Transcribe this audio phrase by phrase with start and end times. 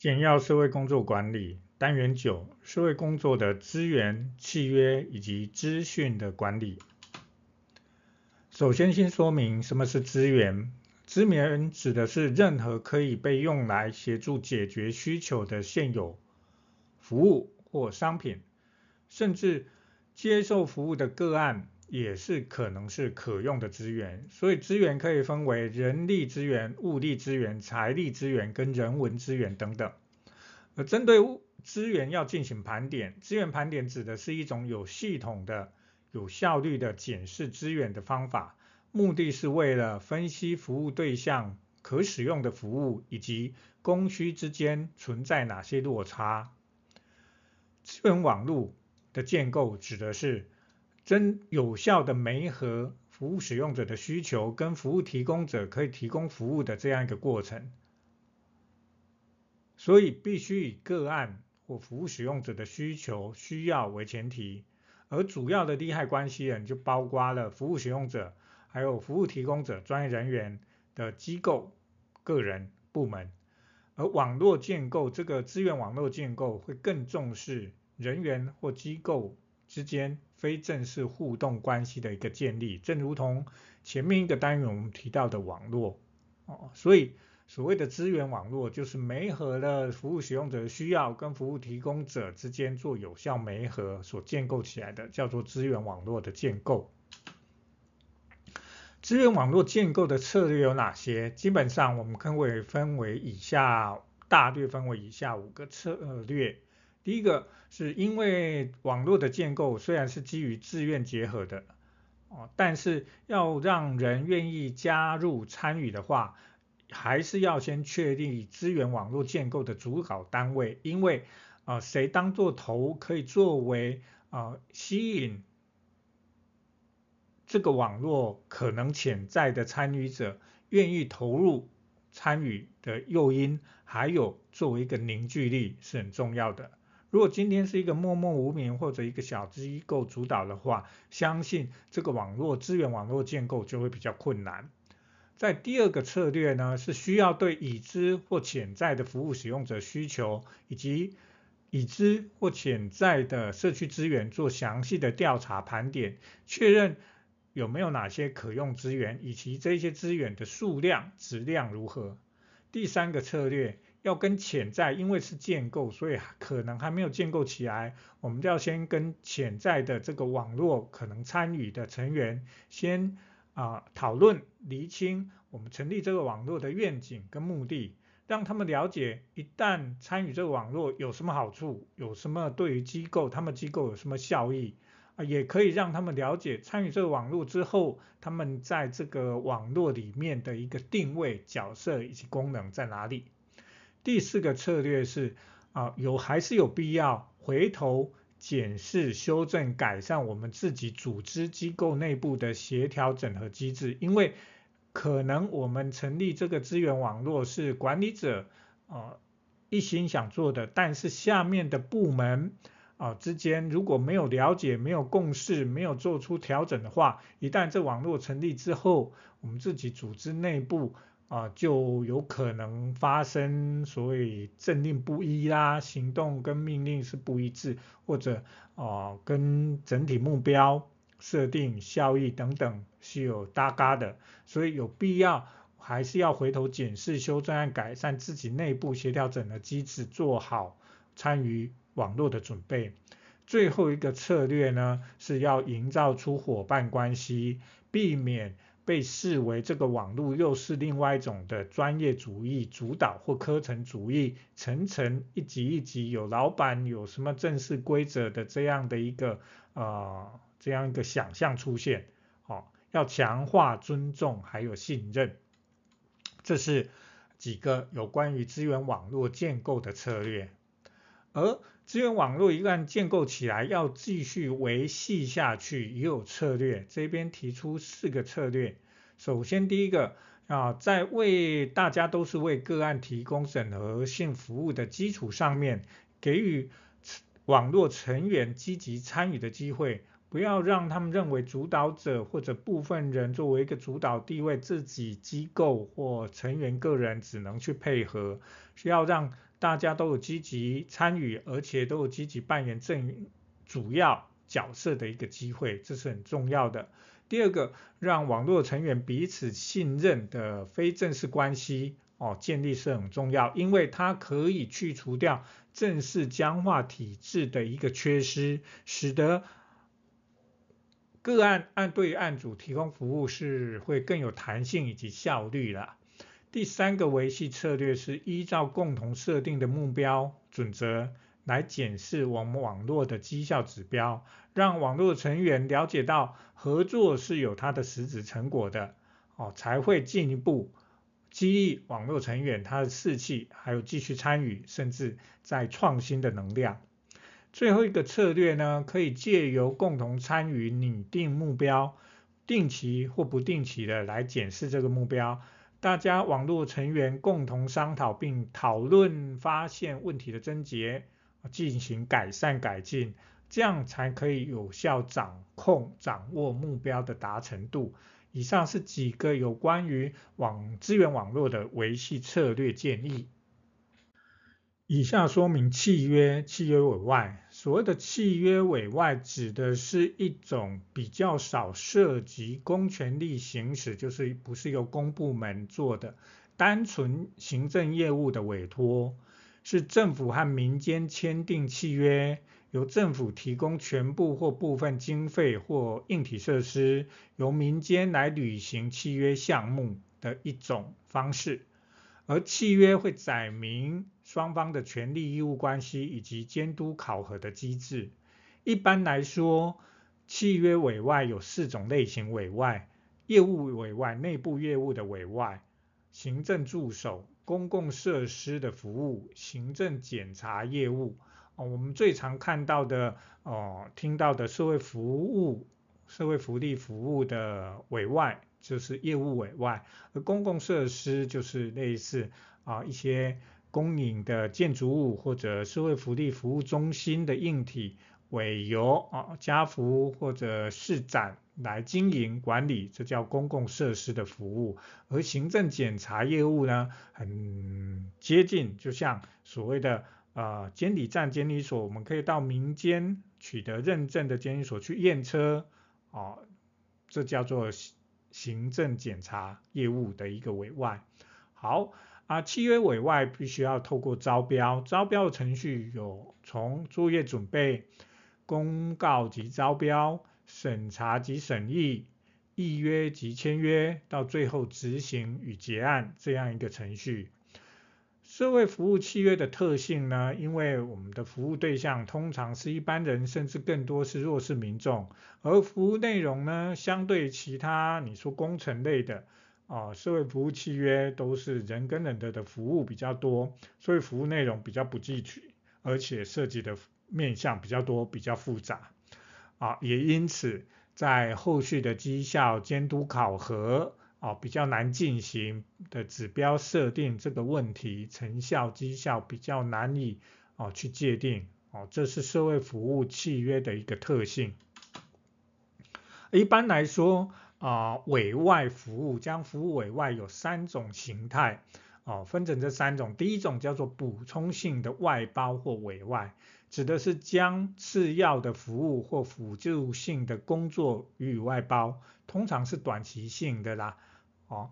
[0.00, 6.78] 简要社会工作管理单元九：社会工作的资源、契约以及资讯的管理。
[8.48, 10.72] 首先，先说明什么是资源。
[11.04, 16.18] 资源指的是任何可以被用来协助解决需求的现有
[16.98, 18.40] 服务或商品，
[19.10, 19.66] 甚至
[20.14, 24.26] 接受服务的个案也是可能是可用的资源。
[24.30, 29.92] 所以，资源可以分为人力资源、物力资源、财力资源跟人文资源等等。
[30.76, 31.18] 而针对
[31.62, 35.72] 资源要进行盘点，资源盘点指的是一种有系统的、
[36.12, 38.56] 有效率的检视资源的方法，
[38.92, 46.50] 目的是为了分析服务对象可使用的服务以及供需之间存在哪些落差。
[47.82, 48.74] 资源网络
[49.12, 50.48] 的建构指的是
[51.04, 57.72] 真有效的媒合服务使用者的需求跟服务提供者可以提供服务的这样一个过程。
[59.76, 64.64] 所以必须以个案或服务使用者的需求需要为前提，
[65.08, 68.34] 而主要的利害关系人就包括了服务使用者，
[68.68, 70.60] 还有服务提供者、专业人员
[70.94, 71.74] 的机构、
[72.22, 73.32] 个人、部门。
[73.94, 79.36] 而网络建构这个资源网络建构会更重视人员或机构
[79.70, 83.46] 之间非正式互动关系的一个建立，正如同
[83.82, 85.98] 前面一个单元我们提到的网络
[86.44, 87.12] 哦，所以。
[87.52, 96.92] 所谓的资源网络，就是媒合了服务使用者需要跟服务提供者之间做有效媒合所建构起来的，叫做资源网络的建构。
[99.02, 101.32] 资源网络建构的策略有哪些？
[101.32, 106.56] 基本上我们可以分为以下，大略分为以下五个策略。
[107.10, 111.64] 第一个是因为网络的建构虽然是基于自愿结合的，
[112.28, 116.36] 哦，但是要让人愿意加入参与的话。
[116.92, 121.24] 还是要先确定资源网络建构的主导单位，因为
[121.64, 125.42] 啊、谁当做头可以作为啊、吸引
[127.44, 131.68] 这个网络可能潜在的参与者愿意投入
[132.12, 136.70] 参与的诱因，还有作为一个凝聚力是很重要的。
[137.10, 144.70] 如果今天是一个默默无名或者一个小机构主导的话，相信这个网络资源网络建构就会比较困难。
[145.36, 151.16] 在第二个策略呢，是需要对已知或潜在的服务使用者需求，以及
[151.70, 156.96] 已知或潜在的社区资源做详细的调查盘点，确认
[157.54, 162.18] 有没有哪些可用资源，以及这些资源的数量、质量如何。
[162.70, 173.16] 第三个策略要跟潜在，因为是建构，所以可能还没有建构起来，我们就要先跟潜在的这个网络可能参与的成员先。
[173.52, 177.94] 啊，讨论厘清我们成立这个网络的愿景跟目的，
[178.26, 184.76] 让他们了解一旦参与这个网络有什么好处，有什么对于机构，他们机构有什么效益
[185.16, 193.26] 啊，也可以让他们了解参与这个网络之后，他们在这个网络里面的一个定位、角色以及功能在哪里。
[194.04, 195.34] 第四个策略是
[195.72, 198.12] 啊，有还是有必要回头。
[198.38, 204.32] 检视、修正、改善我们自己组织机构内部的协调整合机制，因为
[204.94, 208.46] 可能我们成立这个资源网络是管理者
[208.86, 209.18] 啊、
[209.68, 212.54] 一心想做的，但是下面的部门
[212.96, 219.12] 啊、之间如果没有了解、没有共识、没有做出调整的话，一旦这网络成立之后，
[219.42, 220.94] 我们自己组织内部。
[221.30, 228.42] 啊，就有可能发生所谓政令不一啦，行动跟命令是不一致，或者
[228.74, 230.90] 啊跟整体目标
[231.20, 235.46] 设定、效益等等是有搭嘎的，所以有必要
[235.78, 240.76] 还是要回头检视、修正和改善自己内部协调整的机制，做好
[241.14, 242.92] 参与网络的准备。
[243.46, 247.60] 最后一个策略呢，是要营造出伙伴关系，
[247.92, 248.56] 避免。
[248.84, 259.38] 被视为这个网络又是另外一种的专业主义主导或科层主义，层层一级一级有老板有什么正式规则的这样的一个
[259.74, 262.06] 呃这样一个想象出现，
[262.46, 265.36] 哦，要强化尊重还有信任，
[266.42, 266.88] 这是
[267.38, 270.50] 几个有关于资源网络建构的策略，
[271.32, 271.58] 而。
[271.86, 276.86] 资源网络一旦建构起来，要继续维系下去也有策略。
[276.88, 278.76] 这边提出四个策略。
[279.18, 280.14] 首先，第一个
[280.46, 285.82] 啊，在为大家都是为个案提供整合性服务的基础上面，
[286.20, 286.70] 给予
[287.46, 298.38] 网络成员积极参与的机会，不要让他们认为主导者或者部分人作为一个主导地位，自己机构或成员个人只能去配合，
[298.76, 299.32] 需要让。
[299.60, 303.28] 大家都有积极参与，而且都有积极扮演正
[303.66, 306.88] 主要角色的一个机会，这是很重要的。
[307.28, 319.44] 第二个，让网络成员彼此信任的非正式关系哦，建立是很重要，因为它可以去除掉正式僵化体制的一个缺失，使得
[321.22, 325.98] 个案按对案组提供服务是会更有弹性以及效率了。
[326.52, 331.12] 第三个维系策略是依照共同设定的目标准则
[331.44, 338.96] 来检视我们网络的绩效指标，让网络成员了解到合作是有它的实质成果的，
[339.36, 340.72] 哦，才会进一步
[341.30, 346.80] 激励网络成员他的士气，还有继续参与，甚至在创新的能量。
[347.52, 351.96] 最后一个策略呢，可以借由共同参与拟定目标，
[352.46, 355.40] 定期或不定期的来检视这个目标，
[355.80, 361.06] 大家网络成员共同商讨并讨论发现问题的症结，
[361.50, 363.14] 进行改善改进，
[363.48, 367.94] 这样才可以有效掌控掌握目标的达成度。
[368.30, 373.28] 以上是几个有关于网资源网络的维系策略建议。
[374.92, 377.46] 以下说明契约、契约委外。
[377.50, 386.16] 所谓的契约委外，指的是一种比较少涉及公权力行使，就是不是由公部门做的，
[386.56, 389.14] 单纯行政业务的委托，
[389.62, 392.42] 是政府和民间签订契约，
[392.72, 397.06] 由政府提供全部或部分经费或硬体设施，
[397.36, 401.64] 由民间来履行契约项目的一种方式。
[402.26, 408.10] 而契约会载明双方的权利义务关系以及监督考核的机制。
[408.62, 409.80] 一般来说，
[410.28, 412.88] 契约委外有四种类型：委外、
[413.26, 415.64] 业务委外、内部业务的委外、
[416.12, 421.16] 行政助手、公共设施的服务、行政检查业务。
[421.56, 425.66] 哦，我们最常看到的哦，听到的社会服务、
[426.06, 428.40] 社会福利服务的委外。
[428.60, 429.82] 就是业务委外，
[430.12, 432.30] 而公共设施就是类似
[432.64, 433.38] 啊一些
[433.70, 437.96] 公营的建筑物或者社会福利服务中心的硬体，
[438.30, 444.78] 委由啊家福或者市展来经营管理，这叫公共设施的服务。
[445.08, 455.66] 而行政检查业务呢，很接近，就像所谓的呃监理站、监理所，我们可以到民间取得认证的监理所去验车，
[456.10, 456.38] 啊，
[457.08, 457.70] 这叫做。
[458.32, 461.02] 行政检查业务的一个委外，
[461.52, 461.92] 好
[462.30, 467.88] 啊，契约委外必须要透过招标，招标的程序有从作业准备、
[468.46, 472.06] 公告及招标、审查及审议、
[472.54, 477.30] 议约及签约，到最后执行与结案这样一个程序。
[478.22, 485.10] 社会服务契约的特性呢，因为我们的服务对象通常是一般人，甚至更多是弱势民众，
[485.42, 489.24] 而服务内容呢，相对其他你说工程类的
[489.70, 495.42] 啊、社会服务契约都是人跟人的的服务比较多，所以服务内容比较不具体，
[495.82, 496.76] 而且涉及的
[497.06, 498.90] 面向比较多，比较复杂
[499.58, 500.64] 啊，也因此
[500.94, 503.94] 在后续的绩效监督考核。
[504.18, 510.18] 啊，比较难进行的指标设定这个问题，成效绩效比较难以
[510.56, 514.52] 啊去界定哦，这是社会服务契约的一个特性。
[516.32, 521.62] 一般来说啊，委外服务将服务委外有三种形态
[522.04, 523.14] 哦，分成这三种。
[523.14, 526.34] 第一种叫做补充性的外包或委外，
[526.70, 533.98] 指的是将次要的服务或辅助性的工作予以外包，通常是短期性的啦。
[534.48, 534.70] 哦，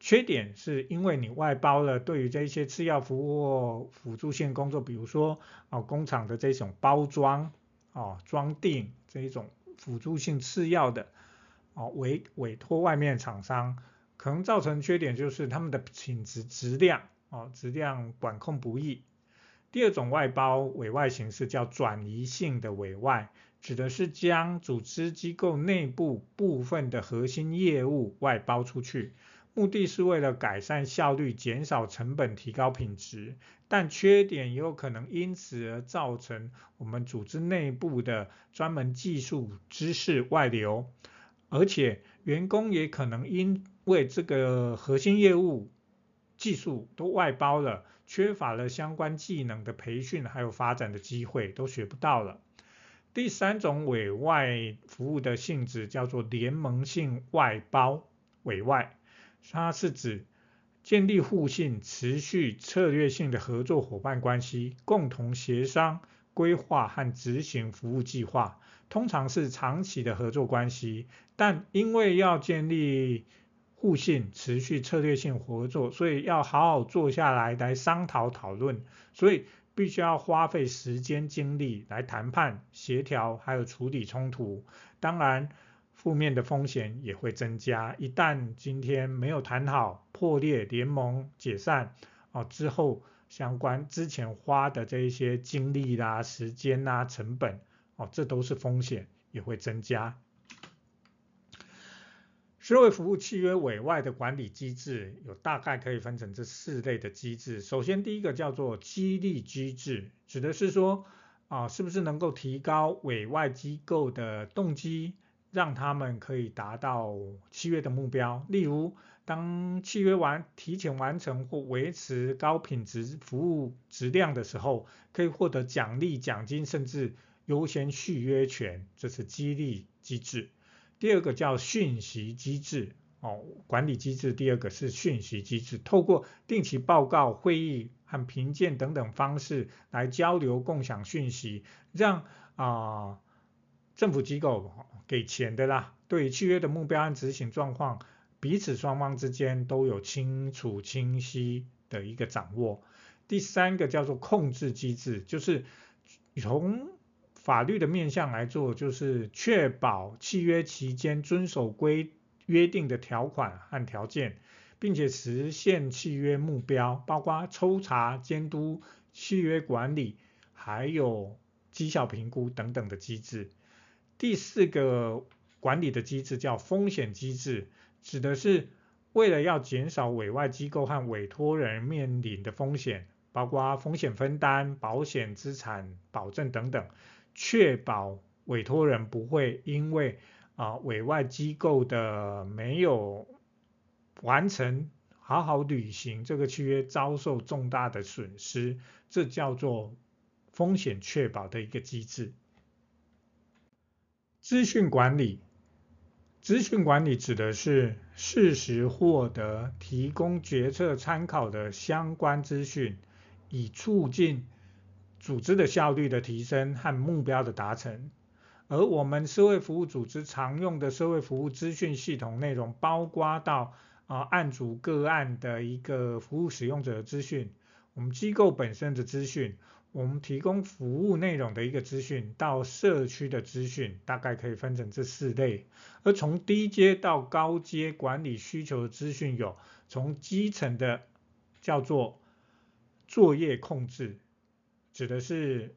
[0.00, 5.38] 缺点是因为你外包了，对于这些次要服务或辅助性工作，比如说
[5.70, 7.52] 哦工厂的这种包装
[7.92, 11.06] 哦装订这一种辅助性次要的
[11.78, 13.78] 哦委委托外面厂商，
[14.16, 19.02] 可能造成缺点就是他们的品质质量哦质量管控不易。
[19.70, 23.30] 第二种外包委外形式叫转移性的委外。
[23.60, 29.14] 指的是将组织机构内部部分的核心业务外包出去，
[29.52, 33.34] 目的是为了改善效率、减少成本、提高品质，
[33.66, 40.88] 但缺点也有可能因此而造成我们组织内部的专门技术知识外流，
[41.48, 45.70] 而且员工也可能因为这个核心业务
[46.36, 52.40] 技术都外包了，缺乏了相关技能的培训还有发展的机会，都学不到了。
[53.14, 58.08] 第三种委外服务的性质叫做联盟性外包
[58.42, 58.96] 委外，
[59.50, 60.26] 它是指
[60.82, 66.00] 建立互信、持续、策略性的合作伙伴关系，共同协商、
[66.34, 71.06] 规划和执行服务计划，通常是长期的合作关系。
[71.36, 73.26] 但因为要建立
[73.74, 84.64] 互信、持续、策略性合作，所以要好好坐下来来商讨讨论，所以必须要花费时间精力来谈判、协调，还有处理冲突。
[85.00, 85.48] 当然。
[85.98, 91.92] 负面的风险也会增加，一旦今天没有谈好，破裂、联盟解散，
[92.30, 97.58] 哦，之后相关之前花的这一些精力啦、时间啦、成本，
[97.98, 100.18] 哦，这都是风险，也会增加。
[102.58, 107.60] 社会服务契约委外的管理机制有大概可以分成这四类的机制。
[107.60, 111.04] 首先，第一个叫做激励机制，指的是说，
[111.48, 115.14] 啊，是不是能够提高委外机构的动机？
[115.50, 117.16] 让他们可以达到
[117.50, 127.14] 契约的目标，例如当契约完提前完成或维持高品质服务质量的时候，可以获得奖励、奖金，甚至
[127.48, 130.50] 优先续约权，这是激励机制。
[130.98, 134.32] 第二个叫讯息机制，哦，管理机制。
[134.32, 142.24] 第二个是讯息机制，透过定期报告、会议和评鉴等等方式来交流、共享讯息，让
[142.54, 143.18] 啊。
[143.96, 144.70] 政府机构
[145.08, 147.98] 给钱的啦，对契约的目标和执行状况，
[148.38, 152.80] 彼此双方之间都有清楚清晰的一个掌握。
[153.26, 155.64] 第三个叫做控制机制，就是
[156.36, 156.88] 从
[157.48, 162.12] 法律的面向来做，就是确保契约期间遵守规
[162.44, 164.36] 约定的条款和条件，
[164.78, 168.82] 并且实现契约目标，包括抽查、监督、
[169.14, 170.18] 契约管理，
[170.52, 171.38] 还有
[171.70, 173.50] 绩效评估等等的机制。
[174.18, 175.24] 第四个
[175.58, 177.70] 管理的机制叫风险机制，
[178.02, 178.68] 指的是
[179.14, 186.86] 为了要减少委外机构和委托人面临的风险，包括风险分担、保险资产保证等等，
[187.40, 190.18] 确保委托人不会因为
[190.56, 193.28] 啊委外机构的没有
[194.22, 194.90] 完成
[195.20, 198.76] 好好履行这个契约，遭受重大的损失，
[199.08, 199.94] 这叫做
[200.52, 202.32] 风险确保的一个机制。
[204.40, 205.38] 资讯管理，
[206.40, 212.98] 资讯管理指的是适时获得提供决策参考的相关资讯，
[213.48, 214.44] 以促进
[215.18, 218.10] 组织的效率的提升和目标的达成。
[218.68, 223.74] 而我们社会服务组织常用的社会服务资讯系统内容，包括到
[224.06, 227.50] 啊案主个案的一个服务使用者的资讯，
[227.94, 229.56] 我们机构本身的资讯。
[229.90, 235.66] 我们提供服务内容的一个资讯到社区的资讯，大概可以分成这四类。
[236.02, 239.56] 而从低阶到高阶管理需求的资讯有，
[239.88, 241.00] 从基层的
[241.62, 242.20] 叫做
[243.08, 244.18] 作业控制，
[244.98, 245.76] 指的是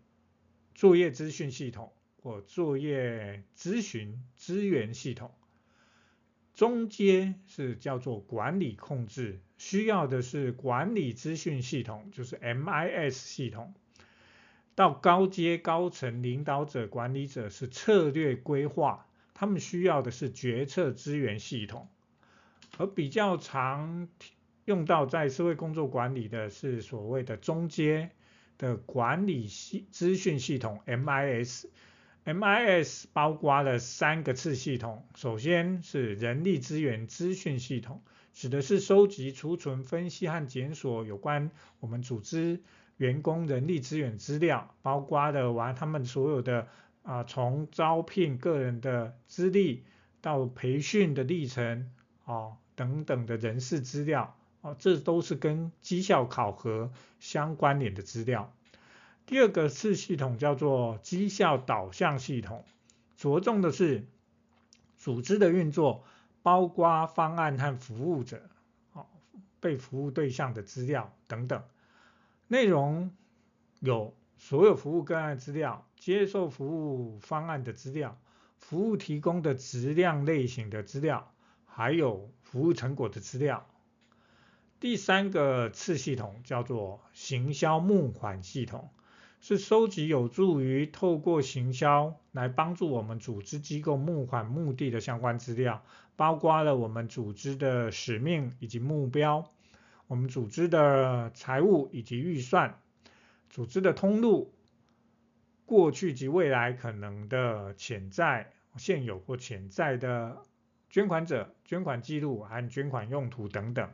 [0.74, 5.32] 作业资讯系统或作业咨询资源系统。
[6.56, 13.76] 中阶是叫做管理控制，需要的是管理资讯系统，就是 MIS 系统。
[14.74, 21.88] 到高阶高层领导者、管理者是策略规划，他们需要的是决策资源系统，
[22.80, 24.08] 而比较常
[24.66, 28.10] 用到在社会工作管理的是所谓的中阶
[28.62, 31.66] 的管理系资讯系统 MIS。
[32.24, 41.50] MIS 包括了三个次系统，首先是人力资源资讯系统，指的是收集、储存、分析和检索有关
[41.80, 42.62] 我们组织。
[42.98, 46.68] 员工人力资源资料，包括的完他们所有的
[47.02, 49.84] 啊，从招聘个人的资历
[50.22, 51.90] 到培训的历程
[52.26, 58.54] 啊等等的人事资料啊，这都是跟绩效考核相关联的资料。
[59.26, 62.64] 第二个次系统叫做绩效导向系统，
[63.16, 64.06] 着重的是
[64.98, 66.04] 组织的运作，
[66.44, 68.50] 包括方案和服务者
[68.94, 69.06] 啊，
[69.60, 71.64] 被服务对象的资料等等。
[72.48, 73.12] 内容
[73.80, 78.20] 有所有服务个案资料、接受服务方案的资料、
[78.58, 81.32] 服务提供的质量类型的资料，
[81.66, 83.66] 还有服务成果的资料。
[84.82, 88.90] 第三个次系统叫做行销募款系统，
[89.40, 95.84] 是收集有助于透过行销来帮助我们组织机构募款目的的相关资料，
[96.16, 99.52] 包括了我们组织的使命以及目标。
[100.08, 102.80] 我们组织的财务以及预算，
[103.52, 104.52] 组织的通路，
[105.68, 110.42] 过去及未来可能的潜在、现有或潜在的
[110.90, 113.88] 捐款者、捐款记录和捐款用途等等。